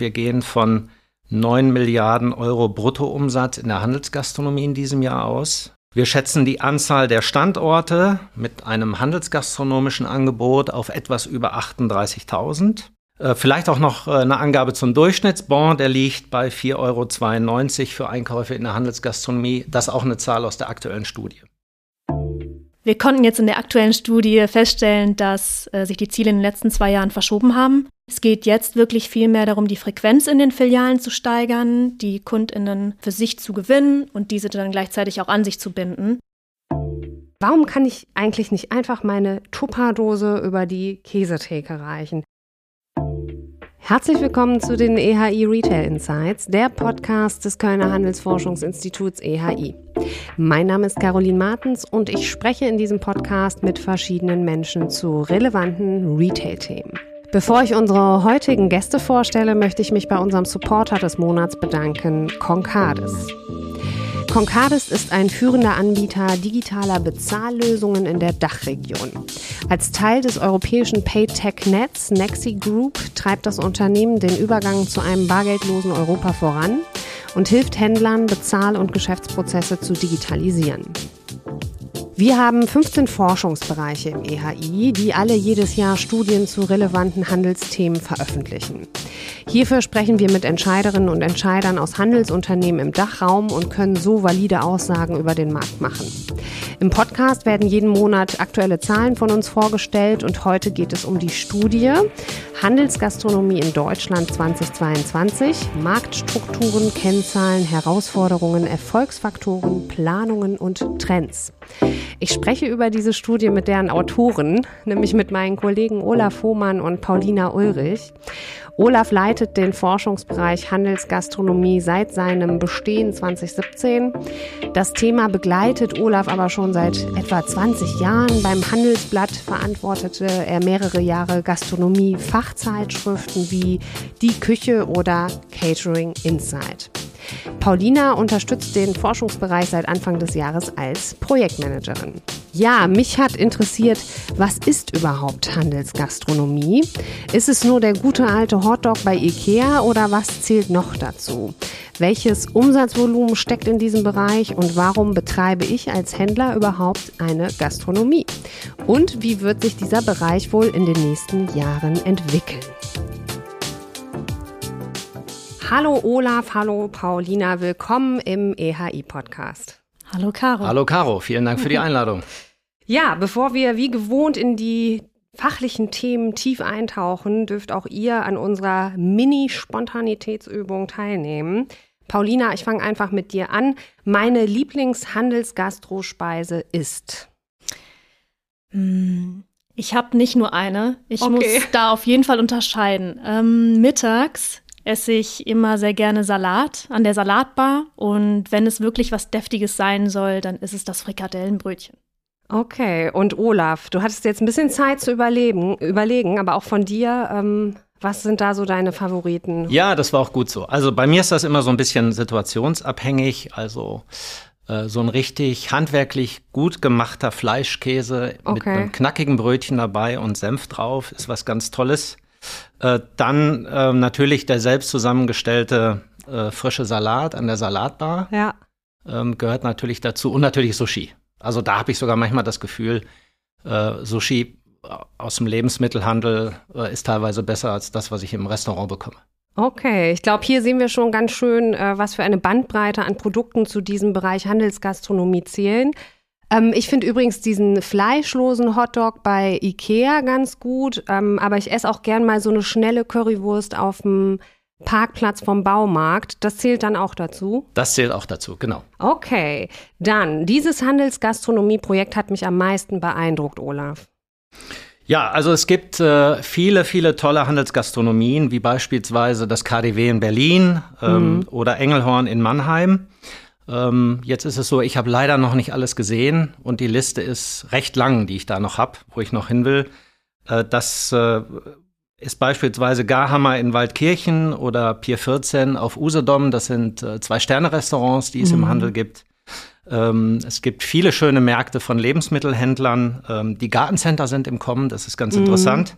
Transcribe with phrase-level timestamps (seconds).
[0.00, 0.88] Wir gehen von
[1.28, 5.72] 9 Milliarden Euro Bruttoumsatz in der Handelsgastronomie in diesem Jahr aus.
[5.94, 12.84] Wir schätzen die Anzahl der Standorte mit einem handelsgastronomischen Angebot auf etwas über 38.000.
[13.18, 18.08] Äh, vielleicht auch noch äh, eine Angabe zum Durchschnittsbon, der liegt bei 4,92 Euro für
[18.08, 19.64] Einkäufe in der Handelsgastronomie.
[19.68, 21.42] Das ist auch eine Zahl aus der aktuellen Studie.
[22.82, 26.42] Wir konnten jetzt in der aktuellen Studie feststellen, dass äh, sich die Ziele in den
[26.42, 27.88] letzten zwei Jahren verschoben haben.
[28.08, 32.20] Es geht jetzt wirklich viel mehr darum, die Frequenz in den Filialen zu steigern, die
[32.20, 36.20] Kundinnen für sich zu gewinnen und diese dann gleichzeitig auch an sich zu binden.
[37.38, 42.24] Warum kann ich eigentlich nicht einfach meine Tupperdose über die Käsetheke reichen?
[43.90, 49.74] Herzlich willkommen zu den EHI Retail Insights, der Podcast des Kölner Handelsforschungsinstituts EHI.
[50.36, 55.22] Mein Name ist Caroline Martens und ich spreche in diesem Podcast mit verschiedenen Menschen zu
[55.22, 57.00] relevanten Retail-Themen.
[57.32, 62.28] Bevor ich unsere heutigen Gäste vorstelle, möchte ich mich bei unserem Supporter des Monats bedanken,
[62.38, 63.26] Concardis.
[64.32, 69.10] Concardis ist ein führender Anbieter digitaler Bezahllösungen in der Dachregion.
[69.68, 75.90] Als Teil des europäischen Paytech-Netz Nexi Group treibt das Unternehmen den Übergang zu einem bargeldlosen
[75.90, 76.78] Europa voran
[77.34, 80.84] und hilft Händlern, Bezahl- und Geschäftsprozesse zu digitalisieren.
[82.20, 88.86] Wir haben 15 Forschungsbereiche im EHI, die alle jedes Jahr Studien zu relevanten Handelsthemen veröffentlichen.
[89.48, 94.60] Hierfür sprechen wir mit Entscheiderinnen und Entscheidern aus Handelsunternehmen im Dachraum und können so valide
[94.60, 96.12] Aussagen über den Markt machen.
[96.78, 101.18] Im Podcast werden jeden Monat aktuelle Zahlen von uns vorgestellt und heute geht es um
[101.18, 101.94] die Studie
[102.62, 111.54] Handelsgastronomie in Deutschland 2022, Marktstrukturen, Kennzahlen, Herausforderungen, Erfolgsfaktoren, Planungen und Trends.
[112.18, 117.00] Ich spreche über diese Studie mit deren Autoren, nämlich mit meinen Kollegen Olaf Hohmann und
[117.00, 118.12] Paulina Ulrich.
[118.76, 124.12] Olaf leitet den Forschungsbereich Handelsgastronomie seit seinem Bestehen 2017.
[124.72, 128.42] Das Thema begleitet Olaf aber schon seit etwa 20 Jahren.
[128.42, 133.80] Beim Handelsblatt verantwortete er mehrere Jahre Gastronomie-Fachzeitschriften wie
[134.22, 136.90] Die Küche oder Catering Insight.
[137.60, 142.14] Paulina unterstützt den Forschungsbereich seit Anfang des Jahres als Projektmanagerin.
[142.52, 143.98] Ja, mich hat interessiert,
[144.36, 146.82] was ist überhaupt Handelsgastronomie?
[147.32, 151.54] Ist es nur der gute alte Hotdog bei Ikea oder was zählt noch dazu?
[152.00, 158.26] Welches Umsatzvolumen steckt in diesem Bereich und warum betreibe ich als Händler überhaupt eine Gastronomie?
[158.86, 162.60] Und wie wird sich dieser Bereich wohl in den nächsten Jahren entwickeln?
[165.70, 169.80] Hallo Olaf, hallo Paulina, willkommen im EHI-Podcast.
[170.12, 170.66] Hallo Caro.
[170.66, 172.24] Hallo Caro, vielen Dank für die Einladung.
[172.86, 178.36] Ja, bevor wir wie gewohnt in die fachlichen Themen tief eintauchen, dürft auch ihr an
[178.36, 181.68] unserer Mini-Spontanitätsübung teilnehmen.
[182.08, 183.76] Paulina, ich fange einfach mit dir an.
[184.02, 187.28] Meine Lieblingshandelsgastrospeise ist.
[188.72, 189.44] Hm,
[189.76, 190.96] ich habe nicht nur eine.
[191.08, 191.30] Ich okay.
[191.30, 193.20] muss da auf jeden Fall unterscheiden.
[193.24, 197.86] Ähm, mittags esse ich immer sehr gerne Salat an der Salatbar.
[197.96, 201.96] Und wenn es wirklich was Deftiges sein soll, dann ist es das Frikadellenbrötchen.
[202.48, 206.84] Okay, und Olaf, du hattest jetzt ein bisschen Zeit zu überleben, überlegen, aber auch von
[206.84, 209.68] dir, ähm, was sind da so deine Favoriten?
[209.68, 210.66] Ja, das war auch gut so.
[210.66, 213.54] Also bei mir ist das immer so ein bisschen situationsabhängig.
[213.54, 214.02] Also
[214.66, 218.52] äh, so ein richtig handwerklich gut gemachter Fleischkäse okay.
[218.52, 222.16] mit einem knackigen Brötchen dabei und Senf drauf ist was ganz Tolles.
[222.80, 228.28] Äh, dann äh, natürlich der selbst zusammengestellte äh, frische Salat an der Salatbar.
[228.30, 228.54] Ja.
[229.06, 230.32] Ähm, gehört natürlich dazu.
[230.32, 231.12] Und natürlich Sushi.
[231.38, 233.02] Also da habe ich sogar manchmal das Gefühl,
[233.64, 234.58] äh, Sushi
[235.18, 239.16] aus dem Lebensmittelhandel äh, ist teilweise besser als das, was ich im Restaurant bekomme.
[239.56, 243.16] Okay, ich glaube, hier sehen wir schon ganz schön, äh, was für eine Bandbreite an
[243.16, 245.90] Produkten zu diesem Bereich Handelsgastronomie zählen.
[246.50, 251.88] Ähm, ich finde übrigens diesen fleischlosen Hotdog bei Ikea ganz gut, ähm, aber ich esse
[251.88, 254.40] auch gern mal so eine schnelle Currywurst auf dem
[254.84, 256.42] Parkplatz vom Baumarkt.
[256.44, 257.66] Das zählt dann auch dazu?
[257.74, 258.82] Das zählt auch dazu, genau.
[258.98, 259.68] Okay,
[259.98, 264.08] dann, dieses Handelsgastronomie-Projekt hat mich am meisten beeindruckt, Olaf.
[265.04, 270.82] Ja, also es gibt äh, viele, viele tolle Handelsgastronomien, wie beispielsweise das KDW in Berlin
[271.02, 271.48] ähm, mhm.
[271.50, 273.08] oder Engelhorn in Mannheim.
[273.68, 277.22] Ähm, jetzt ist es so, ich habe leider noch nicht alles gesehen und die Liste
[277.22, 279.88] ist recht lang, die ich da noch habe, wo ich noch hin will.
[280.46, 281.42] Äh, das äh,
[282.18, 286.50] ist beispielsweise Garhammer in Waldkirchen oder Pier 14 auf Usedom.
[286.50, 288.62] Das sind äh, zwei Sterne-Restaurants, die es mhm.
[288.62, 289.24] im Handel gibt.
[289.88, 293.24] Ähm, es gibt viele schöne Märkte von Lebensmittelhändlern.
[293.28, 295.42] Ähm, die Gartencenter sind im Kommen, das ist ganz mhm.
[295.42, 295.96] interessant.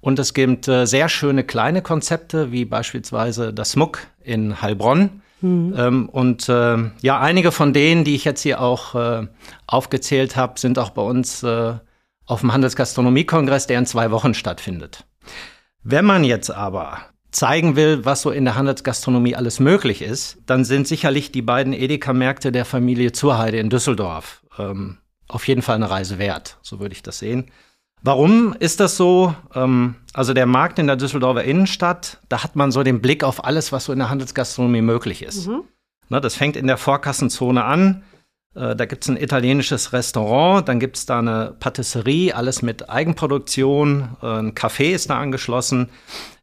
[0.00, 5.22] Und es gibt äh, sehr schöne kleine Konzepte, wie beispielsweise das Smuck in Heilbronn.
[5.40, 5.74] Mhm.
[5.76, 9.26] Ähm, und äh, ja, einige von denen, die ich jetzt hier auch äh,
[9.66, 11.74] aufgezählt habe, sind auch bei uns äh,
[12.24, 15.04] auf dem Handelsgastronomiekongress, der in zwei Wochen stattfindet.
[15.82, 16.98] Wenn man jetzt aber
[17.30, 21.72] zeigen will, was so in der Handelsgastronomie alles möglich ist, dann sind sicherlich die beiden
[21.72, 24.98] Edeka-Märkte der Familie Zurheide in Düsseldorf ähm,
[25.28, 26.58] auf jeden Fall eine Reise wert.
[26.62, 27.50] So würde ich das sehen.
[28.06, 29.34] Warum ist das so?
[29.52, 33.44] Ähm, also der Markt in der Düsseldorfer Innenstadt, da hat man so den Blick auf
[33.44, 35.48] alles, was so in der Handelsgastronomie möglich ist.
[35.48, 35.64] Mhm.
[36.08, 38.04] Ne, das fängt in der Vorkassenzone an.
[38.54, 42.88] Äh, da gibt es ein italienisches Restaurant, dann gibt es da eine Patisserie, alles mit
[42.88, 44.16] Eigenproduktion.
[44.22, 45.88] Äh, ein Café ist da angeschlossen.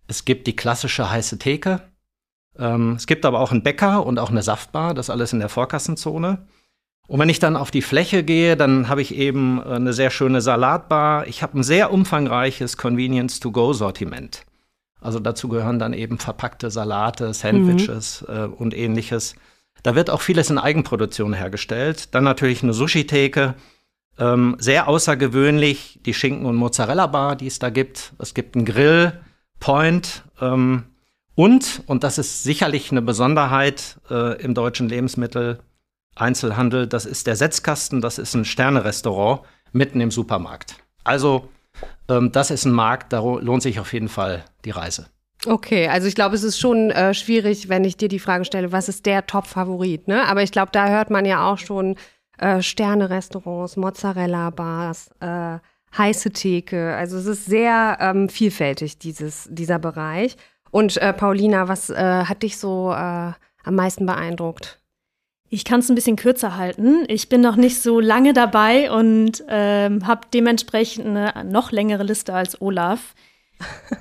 [0.06, 1.80] Es gibt die klassische heiße Theke.
[2.60, 5.48] Ähm, es gibt aber auch einen Bäcker und auch eine Saftbar, das alles in der
[5.48, 6.46] Vorkassenzone.
[7.08, 10.10] Und wenn ich dann auf die Fläche gehe, dann habe ich eben äh, eine sehr
[10.10, 11.28] schöne Salatbar.
[11.28, 14.46] Ich habe ein sehr umfangreiches Convenience-to-Go-Sortiment.
[15.02, 18.36] Also dazu gehören dann eben verpackte Salate, Sandwiches mhm.
[18.36, 19.36] äh, und ähnliches.
[19.84, 22.16] Da wird auch vieles in Eigenproduktion hergestellt.
[22.16, 23.56] Dann natürlich eine Sushi-Theke.
[24.18, 28.14] Ähm, sehr außergewöhnlich die Schinken- und Mozzarella-Bar, die es da gibt.
[28.20, 29.20] Es gibt einen Grill,
[29.60, 30.24] Point.
[30.40, 30.84] Ähm,
[31.36, 34.88] und, und das ist sicherlich eine Besonderheit äh, im deutschen
[36.20, 40.76] Lebensmitteleinzelhandel, das ist der Setzkasten, das ist ein Sternerestaurant mitten im Supermarkt.
[41.04, 41.50] Also
[42.10, 45.08] ähm, das ist ein Markt, da lohnt sich auf jeden Fall die Reise.
[45.46, 48.72] Okay, also ich glaube, es ist schon äh, schwierig, wenn ich dir die Frage stelle,
[48.72, 50.08] was ist der Top-Favorit?
[50.08, 50.26] Ne?
[50.26, 51.98] Aber ich glaube, da hört man ja auch schon
[52.38, 55.58] äh, Sterne-Restaurants, Mozzarella-Bars, äh,
[55.98, 56.96] heiße Theke.
[56.96, 60.38] Also es ist sehr ähm, vielfältig, dieses, dieser Bereich.
[60.72, 64.80] Und äh, Paulina, was äh, hat dich so äh, am meisten beeindruckt?
[65.54, 67.04] Ich kann es ein bisschen kürzer halten.
[67.10, 72.34] Ich bin noch nicht so lange dabei und ähm, habe dementsprechend eine noch längere Liste
[72.34, 73.14] als Olaf.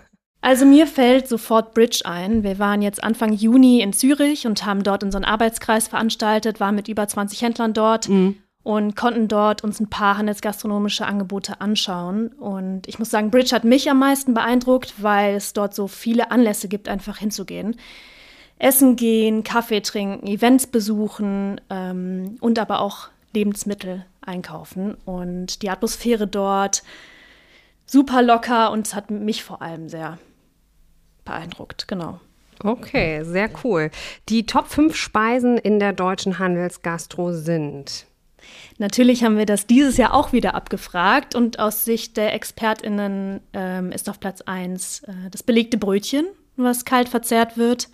[0.45, 2.43] Also mir fällt sofort Bridge ein.
[2.43, 6.89] Wir waren jetzt Anfang Juni in Zürich und haben dort unseren Arbeitskreis veranstaltet, waren mit
[6.89, 8.09] über 20 Händlern dort.
[8.09, 12.29] Mhm und konnten dort uns ein paar handelsgastronomische Angebote anschauen.
[12.29, 16.31] Und ich muss sagen, Bridge hat mich am meisten beeindruckt, weil es dort so viele
[16.31, 17.77] Anlässe gibt, einfach hinzugehen.
[18.63, 24.97] Essen gehen, Kaffee trinken, Events besuchen ähm, und aber auch Lebensmittel einkaufen.
[25.05, 26.83] Und die Atmosphäre dort
[27.87, 30.19] super locker und es hat mich vor allem sehr
[31.25, 32.21] beeindruckt, genau.
[32.63, 33.91] Okay, sehr cool.
[34.29, 38.07] Die Top 5 Speisen in der deutschen Handelsgastro sind
[38.79, 43.93] Natürlich haben wir das dieses Jahr auch wieder abgefragt und aus Sicht der ExpertInnen ähm,
[43.93, 46.27] ist auf Platz 1 äh, das belegte Brötchen,
[46.57, 47.89] was kalt verzehrt wird.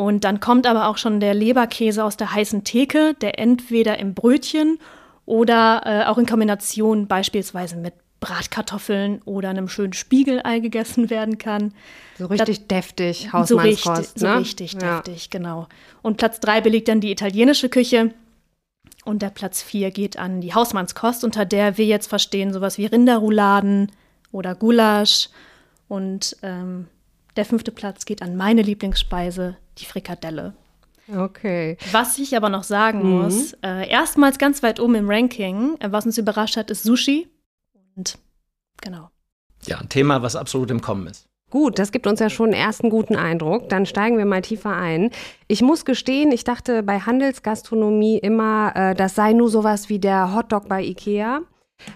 [0.00, 4.14] Und dann kommt aber auch schon der Leberkäse aus der heißen Theke, der entweder im
[4.14, 4.78] Brötchen
[5.26, 11.74] oder äh, auch in Kombination beispielsweise mit Bratkartoffeln oder einem schönen Spiegelei gegessen werden kann.
[12.16, 13.84] So richtig das, deftig, Hausmannskost.
[13.84, 14.32] So richtig, ne?
[14.32, 15.00] so richtig ja.
[15.02, 15.68] deftig, genau.
[16.00, 18.14] Und Platz 3 belegt dann die italienische Küche.
[19.04, 22.86] Und der Platz 4 geht an die Hausmannskost, unter der wir jetzt verstehen sowas wie
[22.86, 23.92] Rinderrouladen
[24.32, 25.28] oder Gulasch.
[25.88, 26.86] Und ähm,
[27.36, 30.54] der fünfte Platz geht an meine Lieblingsspeise, die Frikadelle.
[31.16, 31.76] Okay.
[31.92, 33.22] Was ich aber noch sagen mhm.
[33.22, 37.28] muss, äh, erstmals ganz weit oben im Ranking, äh, was uns überrascht hat, ist Sushi.
[37.96, 38.18] Und
[38.80, 39.10] genau.
[39.66, 41.26] Ja, ein Thema, was absolut im Kommen ist.
[41.50, 43.68] Gut, das gibt uns ja schon einen ersten guten Eindruck.
[43.68, 45.10] Dann steigen wir mal tiefer ein.
[45.48, 50.32] Ich muss gestehen, ich dachte bei Handelsgastronomie immer, äh, das sei nur sowas wie der
[50.32, 51.40] Hotdog bei Ikea.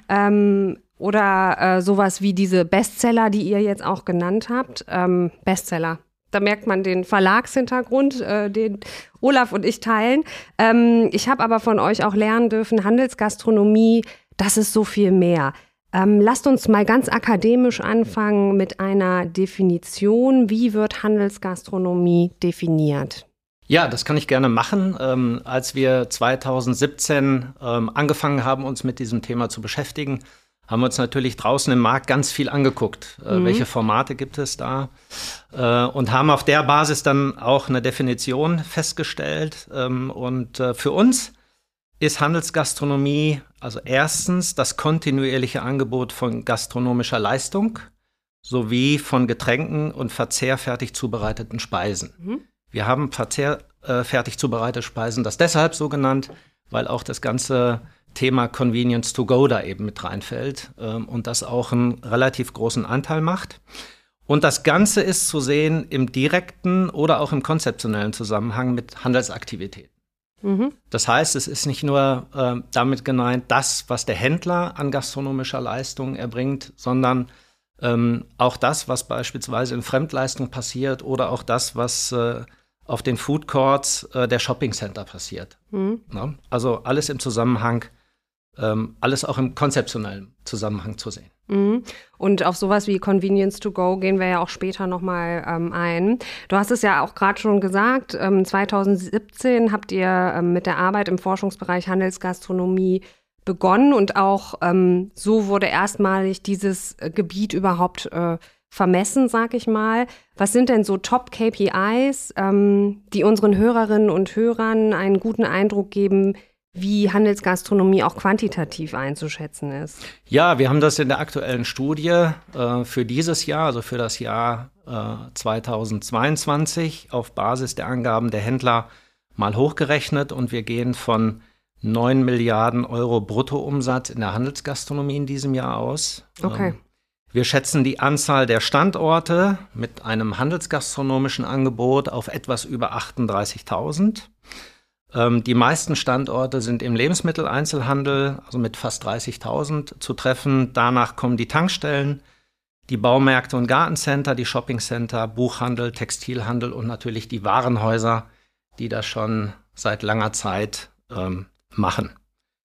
[0.08, 4.84] Ähm, oder äh, sowas wie diese Bestseller, die ihr jetzt auch genannt habt.
[4.88, 5.98] Ähm, Bestseller.
[6.30, 8.80] Da merkt man den Verlagshintergrund, äh, den
[9.20, 10.24] Olaf und ich teilen.
[10.58, 14.02] Ähm, ich habe aber von euch auch lernen dürfen, Handelsgastronomie,
[14.36, 15.52] das ist so viel mehr.
[15.92, 20.50] Ähm, lasst uns mal ganz akademisch anfangen mit einer Definition.
[20.50, 23.28] Wie wird Handelsgastronomie definiert?
[23.66, 24.96] Ja, das kann ich gerne machen.
[25.00, 30.18] Ähm, als wir 2017 ähm, angefangen haben, uns mit diesem Thema zu beschäftigen,
[30.66, 33.18] haben wir uns natürlich draußen im Markt ganz viel angeguckt.
[33.24, 33.44] Äh, mhm.
[33.44, 34.88] Welche Formate gibt es da?
[35.52, 39.68] Äh, und haben auf der Basis dann auch eine Definition festgestellt.
[39.72, 41.32] Ähm, und äh, für uns
[42.00, 47.78] ist Handelsgastronomie also erstens das kontinuierliche Angebot von gastronomischer Leistung
[48.42, 52.12] sowie von Getränken und verzehrfertig zubereiteten Speisen.
[52.18, 52.40] Mhm.
[52.70, 56.30] Wir haben verzehrfertig zubereitete Speisen das deshalb so genannt,
[56.68, 57.80] weil auch das ganze
[58.14, 62.86] Thema Convenience to go da eben mit reinfällt ähm, und das auch einen relativ großen
[62.86, 63.60] Anteil macht.
[64.26, 69.90] Und das Ganze ist zu sehen im direkten oder auch im konzeptionellen Zusammenhang mit Handelsaktivitäten.
[70.42, 70.72] Mhm.
[70.90, 75.60] Das heißt, es ist nicht nur äh, damit gemeint, das, was der Händler an gastronomischer
[75.60, 77.30] Leistung erbringt, sondern
[77.80, 82.44] ähm, auch das, was beispielsweise in Fremdleistung passiert oder auch das, was äh,
[82.84, 85.58] auf den Food Courts äh, der Shopping Center passiert.
[85.70, 86.02] Mhm.
[86.12, 86.34] Ja?
[86.50, 87.86] Also alles im Zusammenhang,
[88.58, 91.30] ähm, alles auch im konzeptionellen Zusammenhang zu sehen.
[91.48, 91.82] Mhm.
[92.16, 96.18] Und auf sowas wie Convenience to Go gehen wir ja auch später nochmal ähm, ein.
[96.48, 100.78] Du hast es ja auch gerade schon gesagt, ähm, 2017 habt ihr ähm, mit der
[100.78, 103.02] Arbeit im Forschungsbereich Handelsgastronomie
[103.44, 108.38] begonnen und auch ähm, so wurde erstmalig dieses äh, Gebiet überhaupt äh,
[108.70, 110.06] vermessen, sag ich mal.
[110.36, 116.36] Was sind denn so Top-KPIs, ähm, die unseren Hörerinnen und Hörern einen guten Eindruck geben,
[116.74, 119.98] wie Handelsgastronomie auch quantitativ einzuschätzen ist.
[120.26, 124.18] Ja, wir haben das in der aktuellen Studie äh, für dieses Jahr, also für das
[124.18, 128.88] Jahr äh, 2022, auf Basis der Angaben der Händler
[129.36, 131.42] mal hochgerechnet und wir gehen von
[131.80, 136.24] 9 Milliarden Euro Bruttoumsatz in der Handelsgastronomie in diesem Jahr aus.
[136.42, 136.70] Okay.
[136.70, 136.80] Ähm,
[137.30, 144.28] wir schätzen die Anzahl der Standorte mit einem handelsgastronomischen Angebot auf etwas über 38.000.
[145.14, 150.72] Ähm, die meisten Standorte sind im Lebensmitteleinzelhandel, also mit fast 30.000 zu treffen.
[150.72, 152.22] Danach kommen die Tankstellen,
[152.90, 158.26] die Baumärkte und Gartencenter, die Shoppingcenter, Buchhandel, Textilhandel und natürlich die Warenhäuser,
[158.78, 162.10] die das schon seit langer Zeit ähm, machen.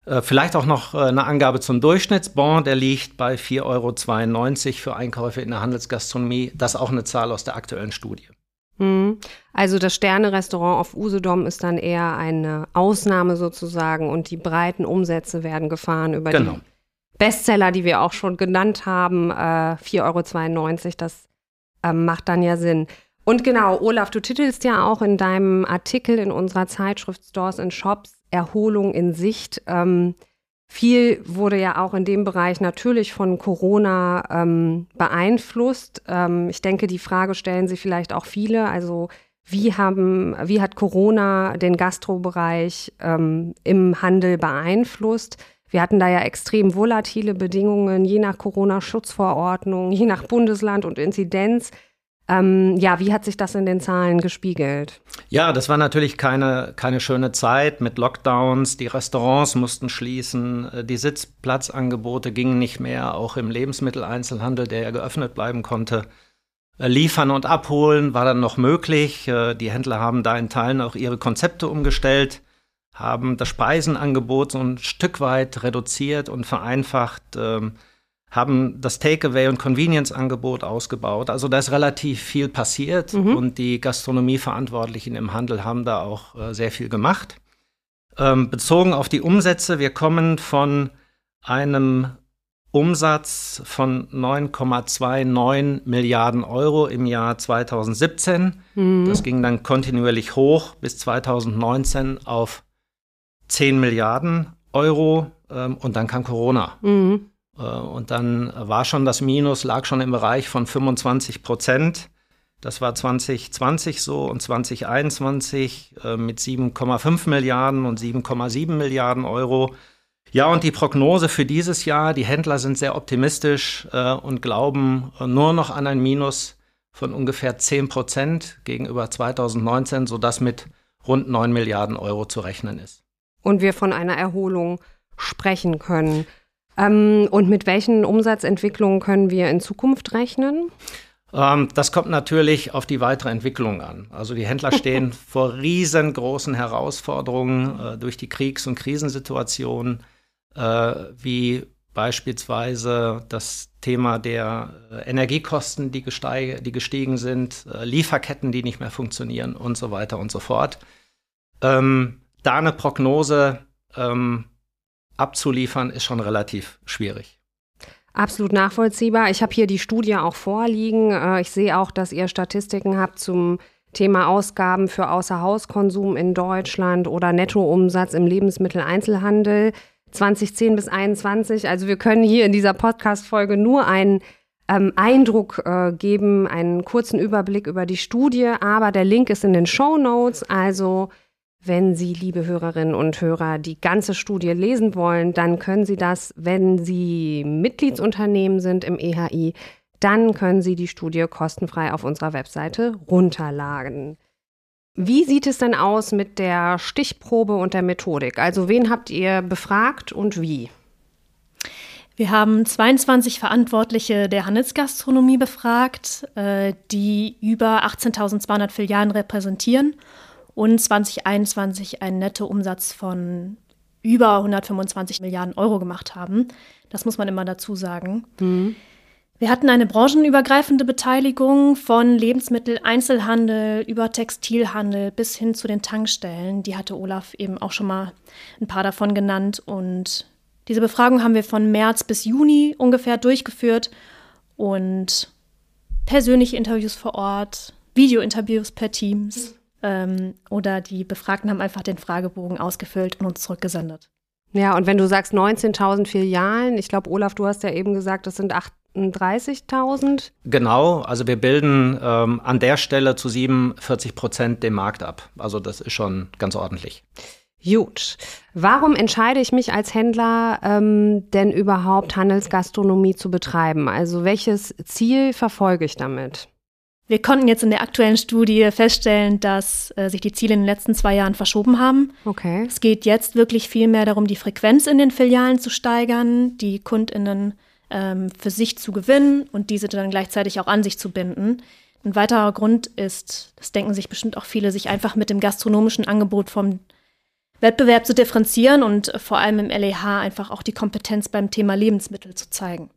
[0.04, 4.96] Äh, vielleicht auch noch äh, eine Angabe zum Durchschnittsbon, der liegt bei 4,92 Euro für
[4.96, 6.52] Einkäufe in der Handelsgastronomie.
[6.54, 8.28] Das ist auch eine Zahl aus der aktuellen Studie.
[8.78, 9.18] Hm.
[9.52, 15.44] Also das Sterne-Restaurant auf Usedom ist dann eher eine Ausnahme sozusagen und die breiten Umsätze
[15.44, 16.54] werden gefahren über genau.
[16.54, 16.60] die
[17.18, 19.30] Bestseller, die wir auch schon genannt haben.
[19.30, 19.34] Äh,
[19.76, 21.28] 4,92 Euro, das
[21.84, 22.88] äh, macht dann ja Sinn.
[23.24, 27.72] Und genau, Olaf, du titelst ja auch in deinem Artikel in unserer Zeitschrift Stores and
[27.72, 29.62] Shops Erholung in Sicht.
[29.66, 30.14] Ähm,
[30.74, 36.02] viel wurde ja auch in dem Bereich natürlich von Corona ähm, beeinflusst.
[36.08, 38.68] Ähm, ich denke, die Frage stellen sich vielleicht auch viele.
[38.68, 39.08] Also
[39.44, 45.36] wie haben, wie hat Corona den Gastrobereich ähm, im Handel beeinflusst?
[45.68, 51.70] Wir hatten da ja extrem volatile Bedingungen, je nach Corona-Schutzverordnung, je nach Bundesland und Inzidenz.
[52.26, 55.02] Ähm, ja, wie hat sich das in den Zahlen gespiegelt?
[55.28, 58.78] Ja, das war natürlich keine, keine schöne Zeit mit Lockdowns.
[58.78, 64.90] Die Restaurants mussten schließen, äh, die Sitzplatzangebote gingen nicht mehr, auch im Lebensmitteleinzelhandel, der ja
[64.90, 66.06] geöffnet bleiben konnte.
[66.78, 69.28] Äh, liefern und abholen war dann noch möglich.
[69.28, 72.40] Äh, die Händler haben da in Teilen auch ihre Konzepte umgestellt,
[72.94, 77.22] haben das Speisenangebot so ein Stück weit reduziert und vereinfacht.
[78.34, 81.30] Haben das Takeaway- und Convenience-Angebot ausgebaut.
[81.30, 83.36] Also da ist relativ viel passiert mhm.
[83.36, 87.36] und die Gastronomieverantwortlichen im Handel haben da auch äh, sehr viel gemacht.
[88.18, 90.90] Ähm, bezogen auf die Umsätze, wir kommen von
[91.42, 92.08] einem
[92.74, 98.62] Umsatz von 9,29 Milliarden Euro im Jahr 2017.
[98.74, 99.04] Mhm.
[99.06, 102.64] Das ging dann kontinuierlich hoch bis 2019 auf
[103.46, 106.78] 10 Milliarden Euro ähm, und dann kam Corona.
[106.82, 107.30] Mhm.
[107.58, 112.10] Äh, und dann war schon das Minus, lag schon im Bereich von 25 Prozent.
[112.60, 119.74] Das war 2020 so und 2021 äh, mit 7,5 Milliarden und 7,7 Milliarden Euro.
[120.32, 125.12] Ja, und die Prognose für dieses Jahr, die Händler sind sehr optimistisch äh, und glauben
[125.20, 126.56] nur noch an ein Minus
[126.90, 130.66] von ungefähr 10 Prozent gegenüber 2019, sodass mit
[131.06, 133.02] rund 9 Milliarden Euro zu rechnen ist.
[133.42, 134.80] Und wir von einer Erholung
[135.16, 136.26] sprechen können.
[136.76, 140.70] Ähm, und mit welchen Umsatzentwicklungen können wir in Zukunft rechnen?
[141.32, 144.06] Ähm, das kommt natürlich auf die weitere Entwicklung an.
[144.10, 150.00] Also die Händler stehen vor riesengroßen Herausforderungen äh, durch die Kriegs- und Krisensituation,
[150.54, 158.62] äh, wie beispielsweise das Thema der äh, Energiekosten, die, die gestiegen sind, äh, Lieferketten, die
[158.62, 160.78] nicht mehr funktionieren und so weiter und so fort.
[161.62, 163.60] Ähm, da eine Prognose
[163.96, 164.46] ähm,
[165.16, 167.38] abzuliefern, ist schon relativ schwierig.
[168.12, 169.30] Absolut nachvollziehbar.
[169.30, 171.10] Ich habe hier die Studie auch vorliegen.
[171.10, 173.58] Äh, ich sehe auch, dass ihr Statistiken habt zum
[173.92, 179.72] Thema Ausgaben für Außerhauskonsum in Deutschland oder Nettoumsatz im Lebensmitteleinzelhandel
[180.12, 181.68] 2010 bis 2021.
[181.68, 184.20] Also wir können hier in dieser Podcast-Folge nur einen
[184.68, 189.52] ähm, Eindruck äh, geben, einen kurzen Überblick über die Studie, aber der Link ist in
[189.52, 190.42] den Show Notes.
[190.44, 191.08] Also
[191.66, 196.32] wenn Sie, liebe Hörerinnen und Hörer, die ganze Studie lesen wollen, dann können Sie das,
[196.36, 199.54] wenn Sie Mitgliedsunternehmen sind im EHI,
[200.00, 204.18] dann können Sie die Studie kostenfrei auf unserer Webseite runterladen.
[204.96, 208.38] Wie sieht es denn aus mit der Stichprobe und der Methodik?
[208.38, 210.70] Also wen habt ihr befragt und wie?
[212.16, 219.96] Wir haben 22 Verantwortliche der Handelsgastronomie befragt, äh, die über 18.200 Filialen repräsentieren
[220.54, 223.56] und 2021 einen Nettoumsatz von
[224.02, 226.48] über 125 Milliarden Euro gemacht haben.
[226.90, 228.24] Das muss man immer dazu sagen.
[228.38, 228.76] Mhm.
[229.38, 236.62] Wir hatten eine branchenübergreifende Beteiligung von Lebensmitteleinzelhandel über Textilhandel bis hin zu den Tankstellen.
[236.62, 238.12] Die hatte Olaf eben auch schon mal
[238.60, 239.60] ein paar davon genannt.
[239.66, 240.26] Und
[240.68, 243.90] diese Befragung haben wir von März bis Juni ungefähr durchgeführt
[244.56, 245.28] und
[246.06, 252.58] persönliche Interviews vor Ort, Videointerviews per Teams ähm, oder die Befragten haben einfach den Fragebogen
[252.58, 254.10] ausgefüllt und uns zurückgesendet.
[254.52, 258.26] Ja, und wenn du sagst 19.000 Filialen, ich glaube, Olaf, du hast ja eben gesagt,
[258.26, 260.30] das sind 38.000.
[260.44, 265.28] Genau, also wir bilden ähm, an der Stelle zu 47 Prozent den Markt ab.
[265.38, 267.04] Also das ist schon ganz ordentlich.
[267.64, 268.16] Gut.
[268.52, 273.88] Warum entscheide ich mich als Händler ähm, denn überhaupt Handelsgastronomie zu betreiben?
[273.88, 276.48] Also welches Ziel verfolge ich damit?
[277.06, 280.66] Wir konnten jetzt in der aktuellen Studie feststellen, dass äh, sich die Ziele in den
[280.66, 282.12] letzten zwei Jahren verschoben haben.
[282.24, 282.64] Okay.
[282.66, 286.78] Es geht jetzt wirklich viel mehr darum, die Frequenz in den Filialen zu steigern, die
[286.78, 287.54] KundInnen
[287.90, 291.62] ähm, für sich zu gewinnen und diese dann gleichzeitig auch an sich zu binden.
[292.04, 296.06] Ein weiterer Grund ist, das denken sich bestimmt auch viele, sich einfach mit dem gastronomischen
[296.06, 296.80] Angebot vom
[297.60, 302.34] Wettbewerb zu differenzieren und vor allem im LEH einfach auch die Kompetenz beim Thema Lebensmittel
[302.34, 302.90] zu zeigen.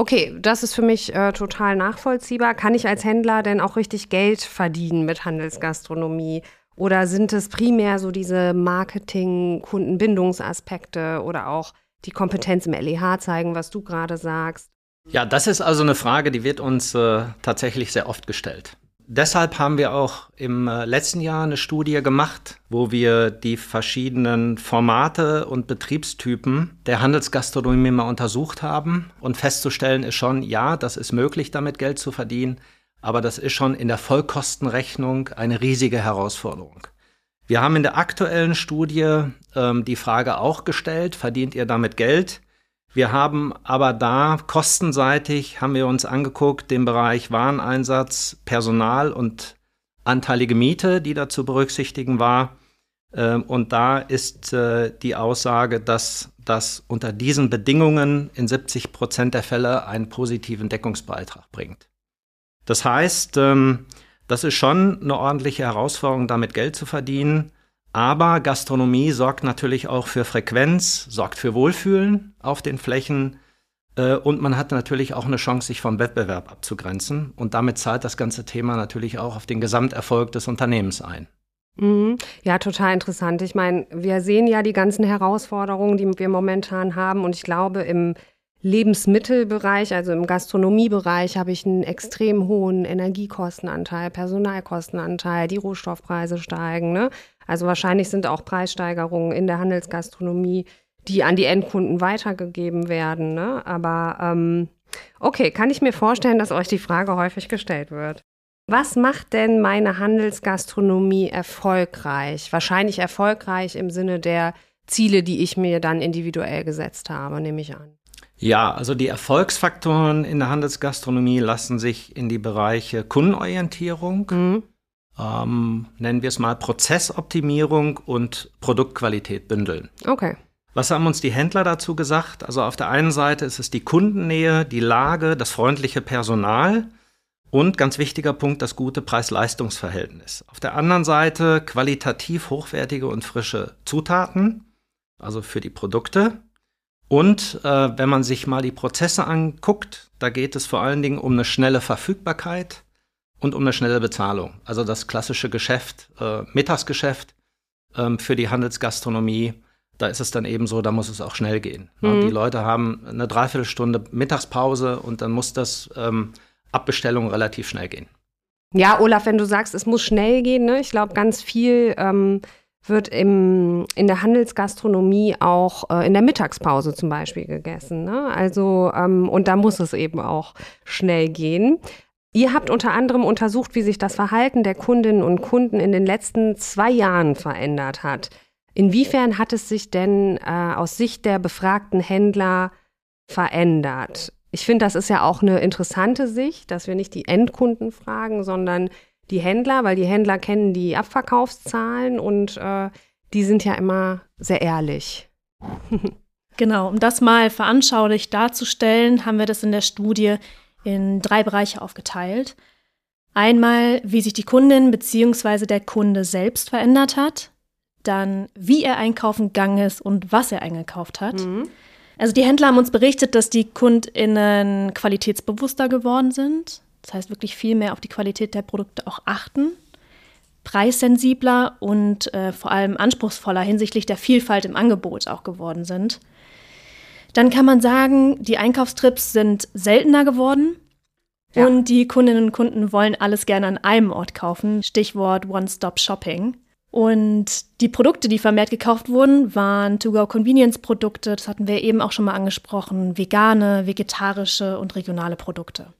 [0.00, 2.54] Okay, das ist für mich äh, total nachvollziehbar.
[2.54, 6.40] Kann ich als Händler denn auch richtig Geld verdienen mit Handelsgastronomie?
[6.74, 11.74] Oder sind es primär so diese Marketing-, Kundenbindungsaspekte oder auch
[12.06, 14.70] die Kompetenz im LEH zeigen, was du gerade sagst?
[15.06, 18.78] Ja, das ist also eine Frage, die wird uns äh, tatsächlich sehr oft gestellt.
[19.12, 24.56] Deshalb haben wir auch im äh, letzten Jahr eine Studie gemacht, wo wir die verschiedenen
[24.56, 29.10] Formate und Betriebstypen der Handelsgastronomie mal untersucht haben.
[29.18, 32.60] Und festzustellen ist schon, ja, das ist möglich, damit Geld zu verdienen,
[33.02, 36.86] aber das ist schon in der Vollkostenrechnung eine riesige Herausforderung.
[37.48, 39.24] Wir haben in der aktuellen Studie
[39.56, 42.42] ähm, die Frage auch gestellt, verdient ihr damit Geld?
[42.92, 49.56] Wir haben aber da kostenseitig haben wir uns angeguckt, den Bereich Wareneinsatz, Personal und
[50.04, 52.56] anteilige Miete, die da zu berücksichtigen war.
[53.12, 59.34] Ähm, und da ist äh, die Aussage, dass das unter diesen Bedingungen in 70 Prozent
[59.34, 61.88] der Fälle einen positiven Deckungsbeitrag bringt.
[62.64, 63.86] Das heißt, ähm,
[64.26, 67.52] das ist schon eine ordentliche Herausforderung, damit Geld zu verdienen.
[67.92, 73.36] Aber Gastronomie sorgt natürlich auch für Frequenz, sorgt für Wohlfühlen auf den Flächen.
[73.96, 77.32] Äh, und man hat natürlich auch eine Chance, sich vom Wettbewerb abzugrenzen.
[77.34, 81.26] Und damit zahlt das ganze Thema natürlich auch auf den Gesamterfolg des Unternehmens ein.
[81.76, 82.18] Mhm.
[82.42, 83.42] Ja, total interessant.
[83.42, 87.24] Ich meine, wir sehen ja die ganzen Herausforderungen, die wir momentan haben.
[87.24, 88.14] Und ich glaube, im
[88.62, 96.92] Lebensmittelbereich, also im Gastronomiebereich, habe ich einen extrem hohen Energiekostenanteil, Personalkostenanteil, die Rohstoffpreise steigen.
[96.92, 97.08] Ne?
[97.50, 100.66] Also wahrscheinlich sind auch Preissteigerungen in der Handelsgastronomie,
[101.08, 103.34] die an die Endkunden weitergegeben werden.
[103.34, 103.66] Ne?
[103.66, 104.68] Aber ähm,
[105.18, 108.22] okay, kann ich mir vorstellen, dass euch die Frage häufig gestellt wird.
[108.68, 112.52] Was macht denn meine Handelsgastronomie erfolgreich?
[112.52, 114.54] Wahrscheinlich erfolgreich im Sinne der
[114.86, 117.98] Ziele, die ich mir dann individuell gesetzt habe, nehme ich an.
[118.36, 124.62] Ja, also die Erfolgsfaktoren in der Handelsgastronomie lassen sich in die Bereiche Kundenorientierung, mhm.
[125.20, 129.90] Ähm, nennen wir es mal Prozessoptimierung und Produktqualität bündeln.
[130.06, 130.36] Okay.
[130.72, 132.44] Was haben uns die Händler dazu gesagt?
[132.44, 136.88] Also auf der einen Seite ist es die Kundennähe, die Lage, das freundliche Personal
[137.50, 140.44] und ganz wichtiger Punkt, das gute Preis-Leistungs-Verhältnis.
[140.46, 144.72] Auf der anderen Seite qualitativ hochwertige und frische Zutaten,
[145.18, 146.40] also für die Produkte
[147.10, 151.18] und äh, wenn man sich mal die Prozesse anguckt, da geht es vor allen Dingen
[151.18, 152.84] um eine schnelle Verfügbarkeit
[153.40, 154.54] und um eine schnelle Bezahlung.
[154.64, 157.34] Also das klassische Geschäft, äh, Mittagsgeschäft
[157.96, 159.54] ähm, für die Handelsgastronomie,
[159.98, 161.90] da ist es dann eben so, da muss es auch schnell gehen.
[162.00, 162.22] Mhm.
[162.22, 166.32] Die Leute haben eine Dreiviertelstunde Mittagspause und dann muss das ähm,
[166.72, 168.06] Abbestellung relativ schnell gehen.
[168.72, 170.80] Ja, Olaf, wenn du sagst, es muss schnell gehen, ne?
[170.80, 172.40] ich glaube, ganz viel ähm,
[172.86, 178.04] wird im, in der Handelsgastronomie auch äh, in der Mittagspause zum Beispiel gegessen.
[178.04, 178.28] Ne?
[178.32, 181.78] Also, ähm, und da muss es eben auch schnell gehen.
[182.32, 186.06] Ihr habt unter anderem untersucht, wie sich das Verhalten der Kundinnen und Kunden in den
[186.06, 188.30] letzten zwei Jahren verändert hat.
[188.72, 192.70] Inwiefern hat es sich denn äh, aus Sicht der befragten Händler
[193.26, 194.32] verändert?
[194.52, 198.44] Ich finde, das ist ja auch eine interessante Sicht, dass wir nicht die Endkunden fragen,
[198.44, 198.90] sondern
[199.30, 202.90] die Händler, weil die Händler kennen die Abverkaufszahlen und äh,
[203.32, 205.28] die sind ja immer sehr ehrlich.
[206.56, 210.36] genau, um das mal veranschaulich darzustellen, haben wir das in der Studie
[210.84, 212.56] in drei Bereiche aufgeteilt.
[213.34, 215.66] Einmal, wie sich die Kundin bzw.
[215.66, 217.50] der Kunde selbst verändert hat,
[218.02, 221.40] dann wie er einkaufen gegangen ist und was er eingekauft hat.
[221.40, 221.68] Mhm.
[222.18, 226.82] Also die Händler haben uns berichtet, dass die KundInnen qualitätsbewusster geworden sind.
[227.02, 229.72] Das heißt, wirklich viel mehr auf die Qualität der Produkte auch achten.
[230.64, 236.20] Preissensibler und äh, vor allem anspruchsvoller hinsichtlich der Vielfalt im Angebot auch geworden sind.
[237.34, 240.76] Dann kann man sagen, die Einkaufstrips sind seltener geworden.
[241.54, 241.66] Ja.
[241.66, 244.82] Und die Kundinnen und Kunden wollen alles gerne an einem Ort kaufen.
[244.82, 246.56] Stichwort One-Stop-Shopping.
[246.90, 252.24] Und die Produkte, die vermehrt gekauft wurden, waren To-Go-Convenience-Produkte, das hatten wir eben auch schon
[252.24, 255.92] mal angesprochen, vegane, vegetarische und regionale Produkte.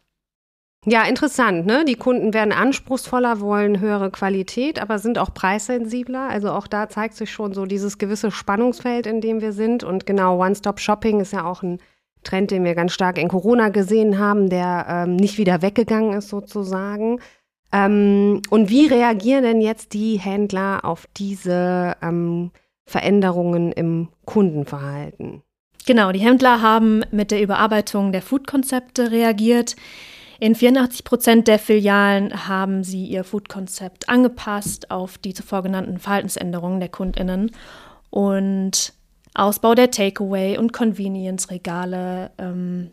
[0.86, 1.84] Ja, interessant, ne?
[1.84, 6.30] Die Kunden werden anspruchsvoller, wollen höhere Qualität, aber sind auch preissensibler.
[6.30, 9.84] Also auch da zeigt sich schon so dieses gewisse Spannungsfeld, in dem wir sind.
[9.84, 11.80] Und genau, One-Stop-Shopping ist ja auch ein
[12.24, 16.28] Trend, den wir ganz stark in Corona gesehen haben, der ähm, nicht wieder weggegangen ist
[16.28, 17.20] sozusagen.
[17.72, 22.52] Ähm, und wie reagieren denn jetzt die Händler auf diese ähm,
[22.86, 25.42] Veränderungen im Kundenverhalten?
[25.86, 29.76] Genau, die Händler haben mit der Überarbeitung der Food-Konzepte reagiert.
[30.40, 36.80] In 84 Prozent der Filialen haben sie ihr Food-Konzept angepasst auf die zuvor genannten Verhaltensänderungen
[36.80, 37.50] der KundInnen.
[38.08, 38.94] Und
[39.34, 42.90] Ausbau der Takeaway- und Convenience-Regale ähm,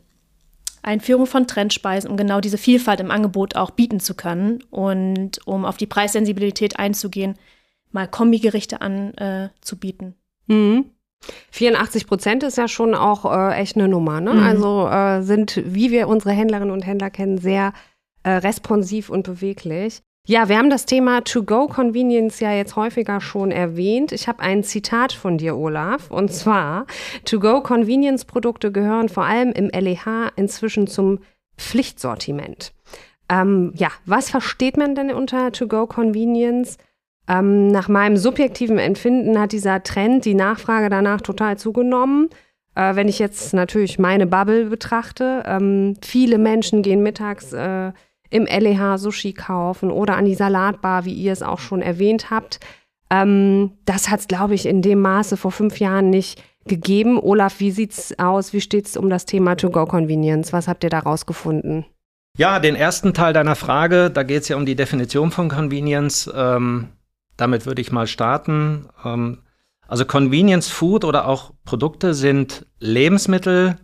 [0.83, 5.63] Einführung von Trendspeisen, um genau diese Vielfalt im Angebot auch bieten zu können und um
[5.63, 7.36] auf die Preissensibilität einzugehen,
[7.91, 10.15] mal Kombigerichte anzubieten.
[10.49, 10.86] Äh, mhm.
[11.51, 14.21] 84 Prozent ist ja schon auch äh, echt eine Nummer.
[14.21, 14.34] Ne?
[14.34, 14.43] Mhm.
[14.43, 17.73] Also äh, sind, wie wir unsere Händlerinnen und Händler kennen, sehr
[18.23, 20.01] äh, responsiv und beweglich.
[20.30, 24.12] Ja, wir haben das Thema To-Go-Convenience ja jetzt häufiger schon erwähnt.
[24.12, 26.86] Ich habe ein Zitat von dir, Olaf, und zwar,
[27.23, 31.19] To-Go-Convenience-Produkte gehören vor allem im LEH inzwischen zum
[31.58, 32.73] Pflichtsortiment.
[33.30, 36.77] Ähm, ja, was versteht man denn unter To-Go-Convenience?
[37.27, 42.29] Ähm, nach meinem subjektiven Empfinden hat dieser Trend, die Nachfrage danach total zugenommen.
[42.75, 47.91] Äh, wenn ich jetzt natürlich meine Bubble betrachte, ähm, viele Menschen gehen mittags äh,
[48.29, 52.59] im LEH Sushi kaufen oder an die Salatbar, wie ihr es auch schon erwähnt habt.
[53.09, 57.19] Ähm, das hat es, glaube ich, in dem Maße vor fünf Jahren nicht gegeben.
[57.19, 58.53] Olaf, wie sieht's aus?
[58.53, 60.53] Wie steht es um das Thema To-Go-Convenience?
[60.53, 61.85] Was habt ihr da rausgefunden?
[62.37, 66.31] Ja, den ersten Teil deiner Frage, da geht es ja um die Definition von Convenience.
[66.35, 66.89] Ähm,
[67.38, 68.89] damit würde ich mal starten.
[69.06, 69.39] Ähm,
[69.88, 73.78] also Convenience Food oder auch Produkte sind Lebensmittel,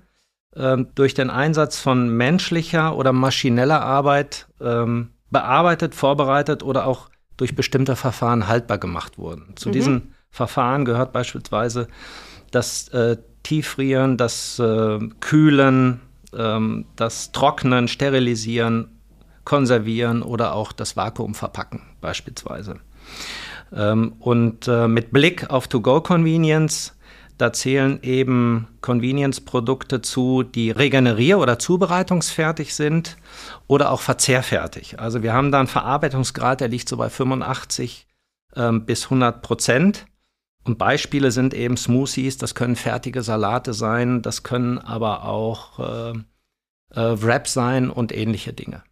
[0.56, 7.56] ähm, durch den Einsatz von menschlicher oder maschineller Arbeit ähm, bearbeitet, vorbereitet oder auch durch
[7.56, 9.56] bestimmte Verfahren haltbar gemacht wurden.
[9.56, 9.74] Zu mhm.
[9.74, 11.88] diesen Verfahren gehört beispielsweise
[12.52, 16.02] das äh, Tieffrieren, das äh, Kühlen,
[16.38, 18.90] ähm, das Trocknen, Sterilisieren,
[19.44, 22.80] Konservieren oder auch das Vakuumverpacken beispielsweise.
[23.76, 26.94] Ähm, und äh, mit Blick auf To-Go-Convenience
[27.38, 33.18] da zählen eben Convenience-Produkte zu, die regenerier- oder zubereitungsfertig sind
[33.68, 35.00] oder auch verzehrfertig.
[35.00, 38.08] Also wir haben da einen Verarbeitungsgrad, der liegt so bei 85
[38.56, 40.06] ähm, bis 100 Prozent.
[40.64, 46.12] Und Beispiele sind eben Smoothies, das können fertige Salate sein, das können aber auch äh,
[46.12, 48.84] äh, Wraps sein und ähnliche Dinge.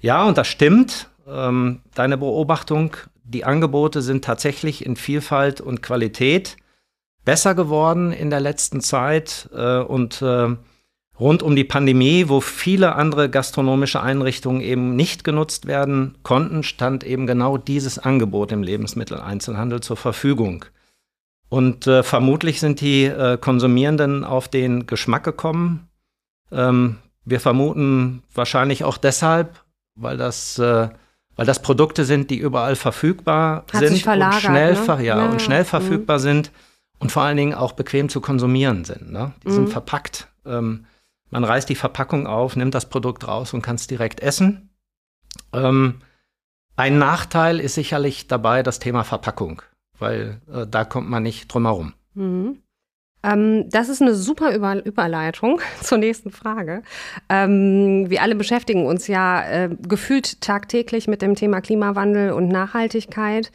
[0.00, 1.10] Ja, und das stimmt.
[1.28, 6.56] Ähm, deine Beobachtung, die Angebote sind tatsächlich in Vielfalt und Qualität
[7.24, 10.56] besser geworden in der letzten Zeit äh, und äh,
[11.18, 17.04] rund um die Pandemie, wo viele andere gastronomische Einrichtungen eben nicht genutzt werden konnten, stand
[17.04, 20.66] eben genau dieses Angebot im Lebensmitteleinzelhandel zur Verfügung.
[21.48, 25.88] Und äh, vermutlich sind die äh, Konsumierenden auf den Geschmack gekommen.
[26.50, 30.88] Ähm, wir vermuten wahrscheinlich auch deshalb, weil das, äh,
[31.36, 34.86] weil das Produkte sind, die überall verfügbar Hat sind und schnell, ne?
[34.86, 36.22] ja, ja, und schnell verfügbar mhm.
[36.22, 36.52] sind
[36.98, 39.10] und vor allen Dingen auch bequem zu konsumieren sind.
[39.10, 39.32] Ne?
[39.42, 39.52] Die mhm.
[39.52, 40.28] sind verpackt.
[40.46, 40.86] Ähm,
[41.30, 44.70] man reißt die Verpackung auf, nimmt das Produkt raus und kann es direkt essen.
[45.52, 46.00] Ähm,
[46.76, 49.62] ein Nachteil ist sicherlich dabei das Thema Verpackung,
[49.98, 51.94] weil äh, da kommt man nicht drum herum.
[52.14, 52.58] Mhm.
[53.24, 56.82] Ähm, das ist eine super Über Überleitung zur nächsten Frage.
[57.28, 63.50] Ähm, wir alle beschäftigen uns ja äh, gefühlt tagtäglich mit dem Thema Klimawandel und Nachhaltigkeit.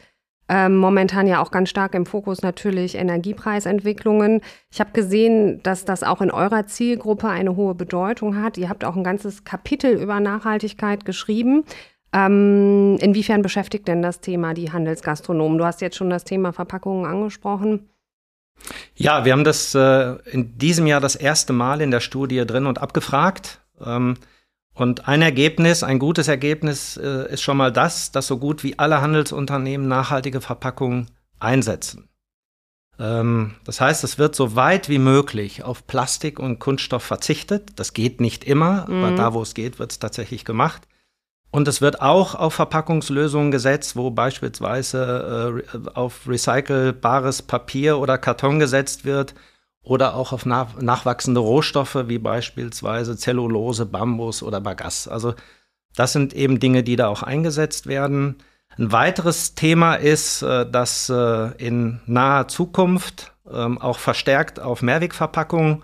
[0.48, 4.40] Ähm, momentan ja auch ganz stark im Fokus natürlich Energiepreisentwicklungen.
[4.72, 8.58] Ich habe gesehen, dass das auch in eurer Zielgruppe eine hohe Bedeutung hat.
[8.58, 11.62] Ihr habt auch ein ganzes Kapitel über Nachhaltigkeit geschrieben.
[12.12, 15.58] Ähm, inwiefern beschäftigt denn das Thema die Handelsgastronomen?
[15.58, 17.88] Du hast jetzt schon das Thema Verpackungen angesprochen.
[18.94, 22.66] Ja, wir haben das äh, in diesem Jahr das erste Mal in der Studie drin
[22.66, 23.60] und abgefragt.
[23.84, 24.16] Ähm,
[24.74, 28.78] und ein Ergebnis, ein gutes Ergebnis äh, ist schon mal das, dass so gut wie
[28.78, 32.08] alle Handelsunternehmen nachhaltige Verpackungen einsetzen.
[32.98, 37.72] Ähm, das heißt, es wird so weit wie möglich auf Plastik und Kunststoff verzichtet.
[37.76, 39.04] Das geht nicht immer, mhm.
[39.04, 40.86] aber da, wo es geht, wird es tatsächlich gemacht.
[41.50, 48.60] Und es wird auch auf Verpackungslösungen gesetzt, wo beispielsweise äh, auf recycelbares Papier oder Karton
[48.60, 49.34] gesetzt wird
[49.82, 55.08] oder auch auf nach nachwachsende Rohstoffe wie beispielsweise Zellulose, Bambus oder Bagass.
[55.08, 55.34] Also
[55.96, 58.36] das sind eben Dinge, die da auch eingesetzt werden.
[58.78, 65.82] Ein weiteres Thema ist, äh, dass äh, in naher Zukunft ähm, auch verstärkt auf Mehrwegverpackungen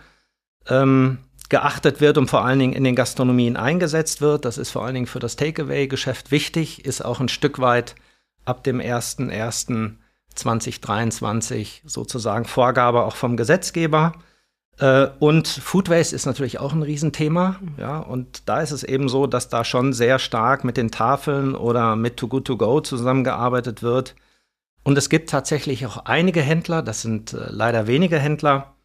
[0.68, 4.44] ähm, geachtet wird und vor allen Dingen in den Gastronomien eingesetzt wird.
[4.44, 7.94] Das ist vor allen Dingen für das Takeaway-Geschäft wichtig, ist auch ein Stück weit
[8.44, 14.12] ab dem 01.01.2023 sozusagen Vorgabe auch vom Gesetzgeber.
[14.78, 17.56] Äh, und Food Waste ist natürlich auch ein Riesenthema.
[17.78, 21.54] Ja, und da ist es eben so, dass da schon sehr stark mit den Tafeln
[21.54, 24.14] oder mit Too Good To Go zusammengearbeitet wird.
[24.84, 28.75] Und es gibt tatsächlich auch einige Händler, das sind äh, leider wenige Händler,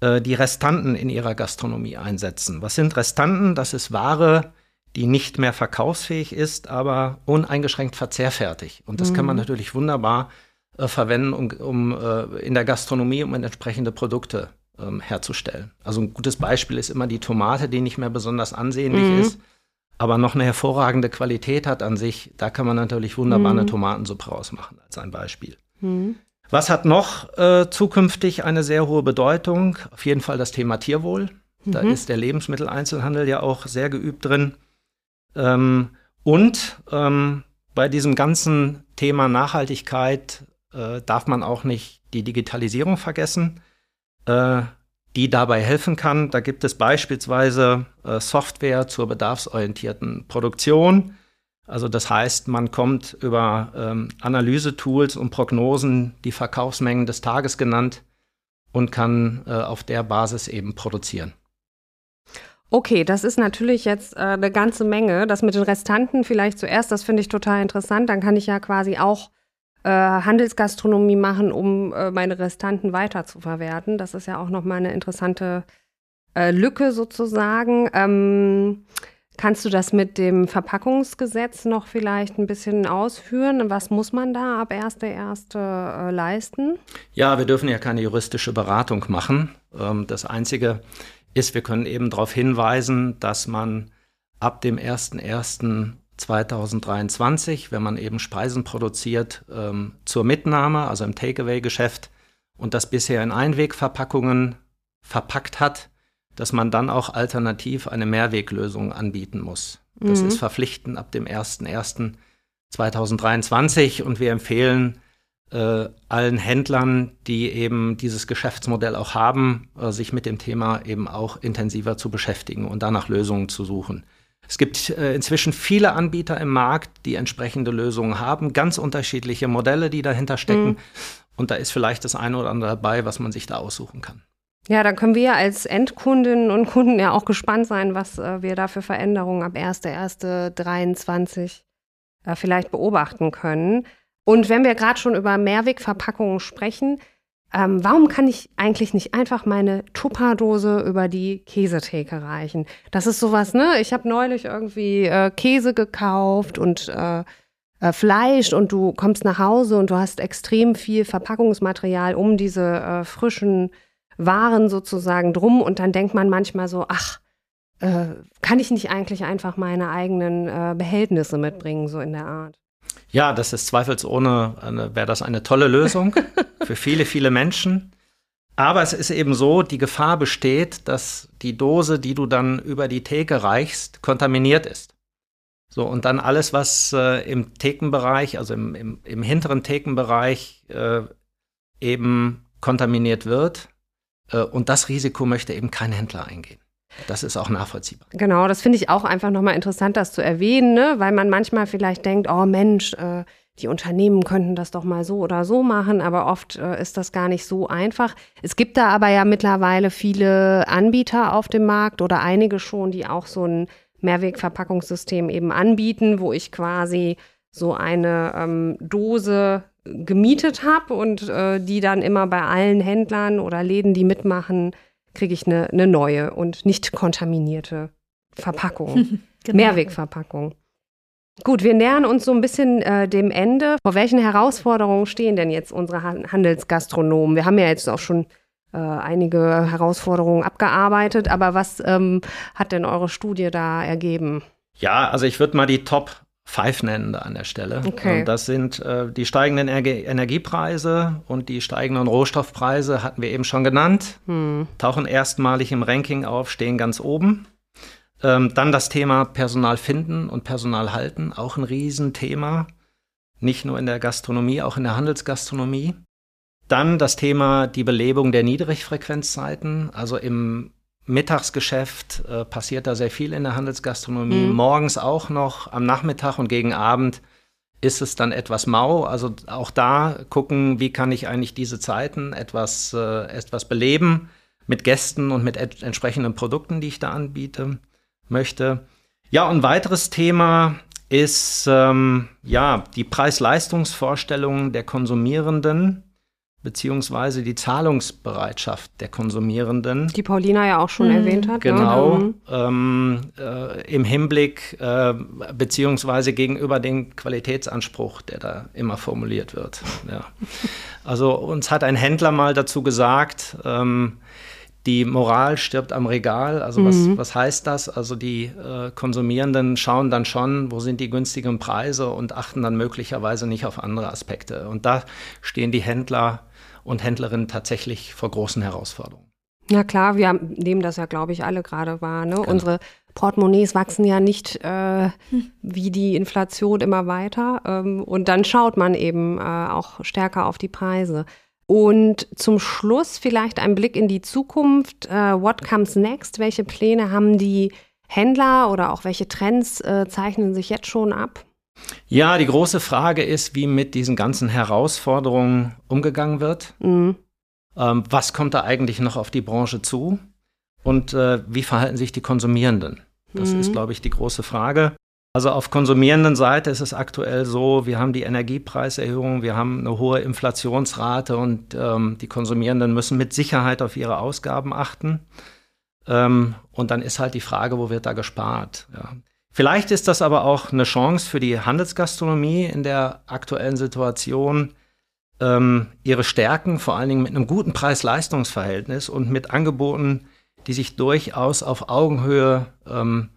[0.00, 2.62] äh, die Restanten in ihrer Gastronomie einsetzen.
[2.62, 3.54] Was sind Restanten?
[3.54, 4.52] Das ist Ware,
[4.96, 8.82] die nicht mehr verkaufsfähig ist, aber uneingeschränkt verzehrfertig.
[8.86, 9.14] Und das mhm.
[9.14, 9.40] kann man mhm.
[9.40, 10.30] natürlich wunderbar
[10.78, 15.72] äh, verwenden, um, um äh, in der Gastronomie um entsprechende Produkte ähm, herzustellen.
[15.84, 19.20] Also ein gutes Beispiel ist immer die Tomate, die nicht mehr besonders ansehnlich mhm.
[19.20, 19.38] ist,
[19.98, 22.32] aber noch eine hervorragende Qualität hat an sich.
[22.36, 23.60] Da kann man natürlich wunderbar mhm.
[23.60, 25.56] eine Tomatensuppe rausmachen, als ein Beispiel.
[26.50, 29.78] Was hat noch äh, zukünftig eine sehr hohe Bedeutung?
[29.92, 31.30] Auf jeden Fall das Thema Tierwohl.
[31.64, 31.90] Da mhm.
[31.90, 34.54] ist der Lebensmitteleinzelhandel ja auch sehr geübt drin.
[35.36, 35.90] Ähm,
[36.22, 43.60] und ähm, bei diesem ganzen Thema Nachhaltigkeit äh, darf man auch nicht die Digitalisierung vergessen,
[44.26, 44.62] äh,
[45.16, 46.30] die dabei helfen kann.
[46.30, 51.16] Da gibt es beispielsweise äh, Software zur bedarfsorientierten Produktion.
[51.70, 58.02] Also das heißt, man kommt über ähm, Analysetools und Prognosen, die Verkaufsmengen des Tages genannt,
[58.72, 61.32] und kann äh, auf der Basis eben produzieren.
[62.70, 65.26] Okay, das ist natürlich jetzt äh, eine ganze Menge.
[65.26, 68.08] Das mit den Restanten vielleicht zuerst, das finde ich total interessant.
[68.08, 69.30] Dann kann ich ja quasi auch
[69.82, 73.98] äh, Handelsgastronomie machen, um äh, meine Restanten weiterzuverwerten.
[73.98, 75.64] Das ist ja auch nochmal eine interessante
[76.36, 77.90] äh, Lücke sozusagen.
[77.92, 78.84] Ähm,
[79.40, 83.70] Kannst du das mit dem Verpackungsgesetz noch vielleicht ein bisschen ausführen?
[83.70, 85.56] Was muss man da ab 1.1.
[85.56, 86.78] Äh, leisten?
[87.14, 89.54] Ja, wir dürfen ja keine juristische Beratung machen.
[89.74, 90.82] Ähm, das Einzige
[91.32, 93.90] ist, wir können eben darauf hinweisen, dass man
[94.40, 102.10] ab dem 01.01.2023, wenn man eben Speisen produziert, ähm, zur Mitnahme, also im Takeaway-Geschäft,
[102.58, 104.56] und das bisher in Einwegverpackungen
[105.00, 105.88] verpackt hat,
[106.36, 109.80] dass man dann auch alternativ eine Mehrweglösung anbieten muss.
[109.96, 110.28] Das mhm.
[110.28, 115.00] ist verpflichtend ab dem 01.01.2023 und wir empfehlen
[115.50, 121.08] äh, allen Händlern, die eben dieses Geschäftsmodell auch haben, äh, sich mit dem Thema eben
[121.08, 124.04] auch intensiver zu beschäftigen und danach Lösungen zu suchen.
[124.48, 129.90] Es gibt äh, inzwischen viele Anbieter im Markt, die entsprechende Lösungen haben, ganz unterschiedliche Modelle,
[129.90, 130.66] die dahinter stecken.
[130.66, 130.76] Mhm.
[131.36, 134.22] Und da ist vielleicht das eine oder andere dabei, was man sich da aussuchen kann.
[134.68, 138.54] Ja, dann können wir als Endkundinnen und Kunden ja auch gespannt sein, was äh, wir
[138.54, 141.62] da für Veränderungen ab 1.1.23
[142.24, 143.86] äh, vielleicht beobachten können.
[144.24, 147.00] Und wenn wir gerade schon über Mehrwegverpackungen sprechen,
[147.52, 152.66] ähm, warum kann ich eigentlich nicht einfach meine Tupperdose über die Käsetheke reichen?
[152.92, 153.80] Das ist sowas, ne?
[153.80, 157.24] Ich habe neulich irgendwie äh, Käse gekauft und äh,
[157.80, 162.62] äh, Fleisch und du kommst nach Hause und du hast extrem viel Verpackungsmaterial um diese
[162.62, 163.70] äh, frischen
[164.26, 167.20] waren sozusagen drum und dann denkt man manchmal so, ach,
[167.80, 168.06] äh,
[168.42, 172.58] kann ich nicht eigentlich einfach meine eigenen äh, Behältnisse mitbringen, so in der Art?
[173.10, 176.14] Ja, das ist zweifelsohne, wäre das eine tolle Lösung
[176.62, 177.92] für viele, viele Menschen.
[178.56, 182.88] Aber es ist eben so, die Gefahr besteht, dass die Dose, die du dann über
[182.88, 184.94] die Theke reichst, kontaminiert ist.
[185.72, 191.02] So, und dann alles, was äh, im Thekenbereich, also im, im, im hinteren Thekenbereich äh,
[191.80, 193.68] eben kontaminiert wird,
[194.38, 196.58] und das Risiko möchte eben kein Händler eingehen.
[197.06, 198.08] Das ist auch nachvollziehbar.
[198.12, 200.94] Genau, das finde ich auch einfach nochmal interessant, das zu erwähnen, ne?
[200.98, 203.24] weil man manchmal vielleicht denkt, oh Mensch, äh,
[203.60, 207.12] die Unternehmen könnten das doch mal so oder so machen, aber oft äh, ist das
[207.12, 208.14] gar nicht so einfach.
[208.42, 213.06] Es gibt da aber ja mittlerweile viele Anbieter auf dem Markt oder einige schon, die
[213.06, 213.68] auch so ein
[214.00, 217.16] Mehrwegverpackungssystem eben anbieten, wo ich quasi
[217.50, 223.62] so eine ähm, Dose gemietet habe und äh, die dann immer bei allen Händlern oder
[223.62, 224.72] Läden, die mitmachen,
[225.14, 227.90] kriege ich eine, eine neue und nicht kontaminierte
[228.34, 229.56] Verpackung, genau.
[229.56, 230.54] Mehrwegverpackung.
[231.42, 233.76] Gut, wir nähern uns so ein bisschen äh, dem Ende.
[233.82, 237.34] Vor welchen Herausforderungen stehen denn jetzt unsere Handelsgastronomen?
[237.34, 238.26] Wir haben ja jetzt auch schon
[238.72, 242.20] äh, einige Herausforderungen abgearbeitet, aber was ähm,
[242.54, 244.42] hat denn eure Studie da ergeben?
[244.76, 247.82] Ja, also ich würde mal die Top Five nennen da an der Stelle.
[247.86, 248.24] Okay.
[248.24, 253.62] Das sind äh, die steigenden Ener Energiepreise und die steigenden Rohstoffpreise, hatten wir eben schon
[253.62, 254.66] genannt, hm.
[254.78, 257.46] tauchen erstmalig im Ranking auf, stehen ganz oben.
[258.22, 262.66] Ähm, dann das Thema Personal finden und Personal halten, auch ein Riesenthema.
[263.38, 265.94] Nicht nur in der Gastronomie, auch in der Handelsgastronomie.
[266.68, 269.90] Dann das Thema die Belebung der Niedrigfrequenzzeiten.
[269.94, 270.72] Also im
[271.10, 274.46] Mittagsgeschäft äh, passiert da sehr viel in der Handelsgastronomie.
[274.46, 274.52] Mhm.
[274.52, 277.20] Morgens auch noch, am Nachmittag und gegen Abend
[277.80, 279.04] ist es dann etwas mau.
[279.04, 284.30] Also auch da gucken, wie kann ich eigentlich diese Zeiten etwas, äh, etwas beleben
[284.66, 287.78] mit Gästen und mit entsprechenden Produkten, die ich da anbiete
[288.28, 288.86] möchte.
[289.30, 290.76] Ja, und ein weiteres Thema
[291.08, 296.04] ist ähm, ja die Preis-Leistungsvorstellungen der Konsumierenden
[296.62, 300.08] beziehungsweise die Zahlungsbereitschaft der Konsumierenden.
[300.08, 301.16] Die Paulina ja auch schon mhm.
[301.16, 301.64] erwähnt hat.
[301.64, 301.70] Ne?
[301.70, 302.34] Genau, ne?
[302.50, 305.14] ähm, äh, im Hinblick äh,
[305.54, 309.80] beziehungsweise gegenüber dem Qualitätsanspruch, der da immer formuliert wird.
[310.10, 310.26] Ja.
[311.02, 314.18] Also uns hat ein Händler mal dazu gesagt, ähm,
[314.86, 316.62] die Moral stirbt am Regal.
[316.62, 317.18] Also was, mhm.
[317.18, 317.88] was heißt das?
[317.88, 322.76] Also die äh, Konsumierenden schauen dann schon, wo sind die günstigen Preise und achten dann
[322.76, 324.68] möglicherweise nicht auf andere Aspekte.
[324.68, 325.04] Und da
[325.42, 326.44] stehen die Händler
[326.84, 329.30] und Händlerinnen tatsächlich vor großen Herausforderungen.
[329.70, 332.26] Ja klar, wir nehmen das ja, glaube ich, alle gerade wahr.
[332.26, 332.36] Ne?
[332.36, 332.50] Genau.
[332.50, 332.80] Unsere
[333.14, 335.10] Portemonnaies wachsen ja nicht äh,
[335.62, 337.62] wie die Inflation immer weiter.
[337.64, 341.24] Ähm, und dann schaut man eben äh, auch stärker auf die Preise.
[341.66, 345.08] Und zum Schluss vielleicht ein Blick in die Zukunft.
[345.08, 346.40] Uh, what comes next?
[346.40, 347.70] Welche Pläne haben die
[348.08, 351.44] Händler oder auch welche Trends äh, zeichnen sich jetzt schon ab?
[352.08, 356.74] Ja, die große Frage ist, wie mit diesen ganzen Herausforderungen umgegangen wird.
[356.80, 357.16] Mhm.
[357.76, 360.18] Ähm, was kommt da eigentlich noch auf die Branche zu?
[360.82, 363.00] Und äh, wie verhalten sich die Konsumierenden?
[363.32, 363.60] Das mhm.
[363.60, 364.92] ist, glaube ich, die große Frage.
[365.32, 369.96] Also auf konsumierenden Seite ist es aktuell so, wir haben die Energiepreiserhöhung, wir haben eine
[369.98, 375.20] hohe Inflationsrate und ähm, die Konsumierenden müssen mit Sicherheit auf ihre Ausgaben achten.
[376.08, 378.88] Ähm, und dann ist halt die Frage, wo wird da gespart?
[378.92, 379.12] Ja.
[379.52, 384.74] Vielleicht ist das aber auch eine Chance für die Handelsgastronomie in der aktuellen Situation,
[385.40, 390.26] ähm, ihre Stärken vor allen Dingen mit einem guten Preis-Leistungs-Verhältnis und mit Angeboten,
[390.66, 393.30] die sich durchaus auf Augenhöhe ähm,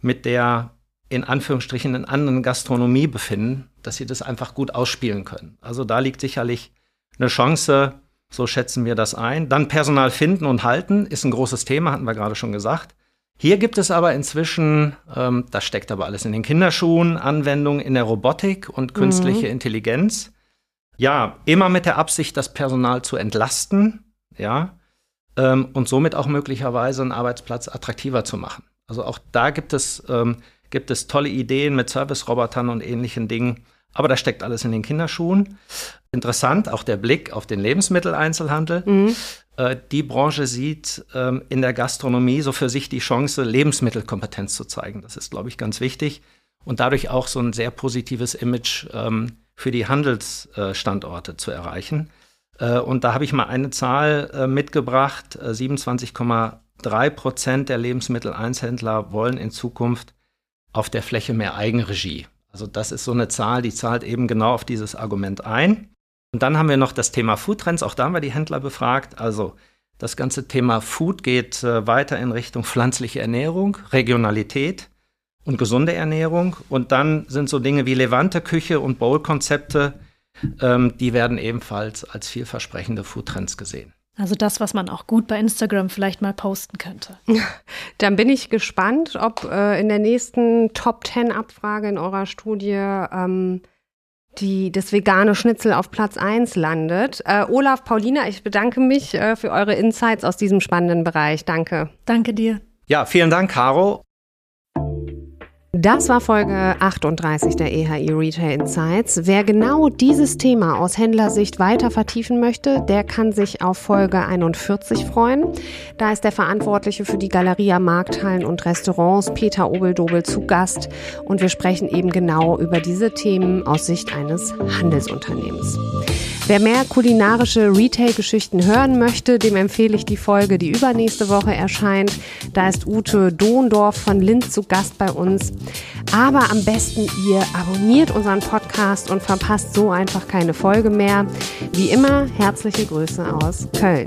[0.00, 0.70] mit der
[1.08, 5.58] in Anführungsstrichen in anderen Gastronomie befinden, dass sie das einfach gut ausspielen können.
[5.60, 6.72] Also da liegt sicherlich
[7.18, 9.48] eine Chance, so schätzen wir das ein.
[9.48, 12.94] Dann Personal finden und halten ist ein großes Thema, hatten wir gerade schon gesagt.
[13.42, 17.94] Hier gibt es aber inzwischen, ähm, das steckt aber alles in den Kinderschuhen, Anwendungen in
[17.94, 19.52] der Robotik und künstliche mhm.
[19.52, 20.30] Intelligenz.
[20.98, 24.78] Ja, immer mit der Absicht, das Personal zu entlasten, ja,
[25.38, 28.64] ähm, und somit auch möglicherweise einen Arbeitsplatz attraktiver zu machen.
[28.86, 33.64] Also auch da gibt es ähm, gibt es tolle Ideen mit Service-Robotern und ähnlichen Dingen.
[33.94, 35.58] Aber das steckt alles in den Kinderschuhen.
[36.12, 38.82] Interessant, auch der Blick auf den Lebensmitteleinzelhandel.
[38.84, 39.16] Mhm.
[39.60, 44.64] Äh, die Branche sieht ähm, in der Gastronomie so für sich die Chance, Lebensmittelkompetenz zu
[44.64, 45.02] zeigen.
[45.02, 46.22] Das ist, glaube ich, ganz wichtig.
[46.64, 52.08] Und dadurch auch so ein sehr positives Image ähm, für die Handelsstandorte zu erreichen.
[52.58, 55.38] Äh, und da habe ich mal eine Zahl äh, mitgebracht.
[55.38, 60.14] 27,3 Prozent der Lebensmitteleinzelhändler wollen in Zukunft
[60.72, 62.26] auf der Fläche mehr Eigenregie.
[62.50, 65.90] Also das ist so eine Zahl, die zahlt eben genau auf dieses Argument ein.
[66.32, 69.18] Und dann haben wir noch das Thema Foodtrends, auch da haben wir die Händler befragt.
[69.18, 69.56] Also
[69.98, 74.88] das ganze Thema Food geht äh, weiter in Richtung pflanzliche Ernährung, Regionalität
[75.44, 76.56] und gesunde Ernährung.
[76.68, 79.94] Und dann sind so Dinge wie Levante Küche und Bowl-Konzepte,
[80.60, 83.92] ähm, die werden ebenfalls als vielversprechende Foodtrends gesehen.
[84.16, 87.18] Also das, was man auch gut bei Instagram vielleicht mal posten könnte.
[87.98, 92.72] Dann bin ich gespannt, ob äh, in der nächsten Top 10 Abfrage in eurer Studie
[92.72, 93.62] ähm,
[94.38, 97.22] die, das vegane Schnitzel auf Platz 1 landet.
[97.26, 101.44] Äh, Olaf, Paulina, ich bedanke mich äh, für eure Insights aus diesem spannenden Bereich.
[101.44, 101.90] Danke.
[102.04, 102.60] Danke dir.
[102.86, 104.02] Ja, vielen Dank, Caro.
[105.72, 109.20] Das war Folge 38 der EHI Retail Insights.
[109.22, 115.04] Wer genau dieses Thema aus Händlersicht weiter vertiefen möchte, der kann sich auf Folge 41
[115.06, 115.44] freuen.
[115.96, 120.88] Da ist der Verantwortliche für die Galeria Markthallen und Restaurants, Peter Obeldobel, zu Gast
[121.24, 125.78] und wir sprechen eben genau über diese Themen aus Sicht eines Handelsunternehmens.
[126.50, 132.10] Wer mehr kulinarische Retail-Geschichten hören möchte, dem empfehle ich die Folge, die übernächste Woche erscheint.
[132.54, 135.52] Da ist Ute Dohndorf von Linz zu Gast bei uns.
[136.10, 141.24] Aber am besten ihr abonniert unseren Podcast und verpasst so einfach keine Folge mehr.
[141.72, 144.06] Wie immer, herzliche Grüße aus Köln.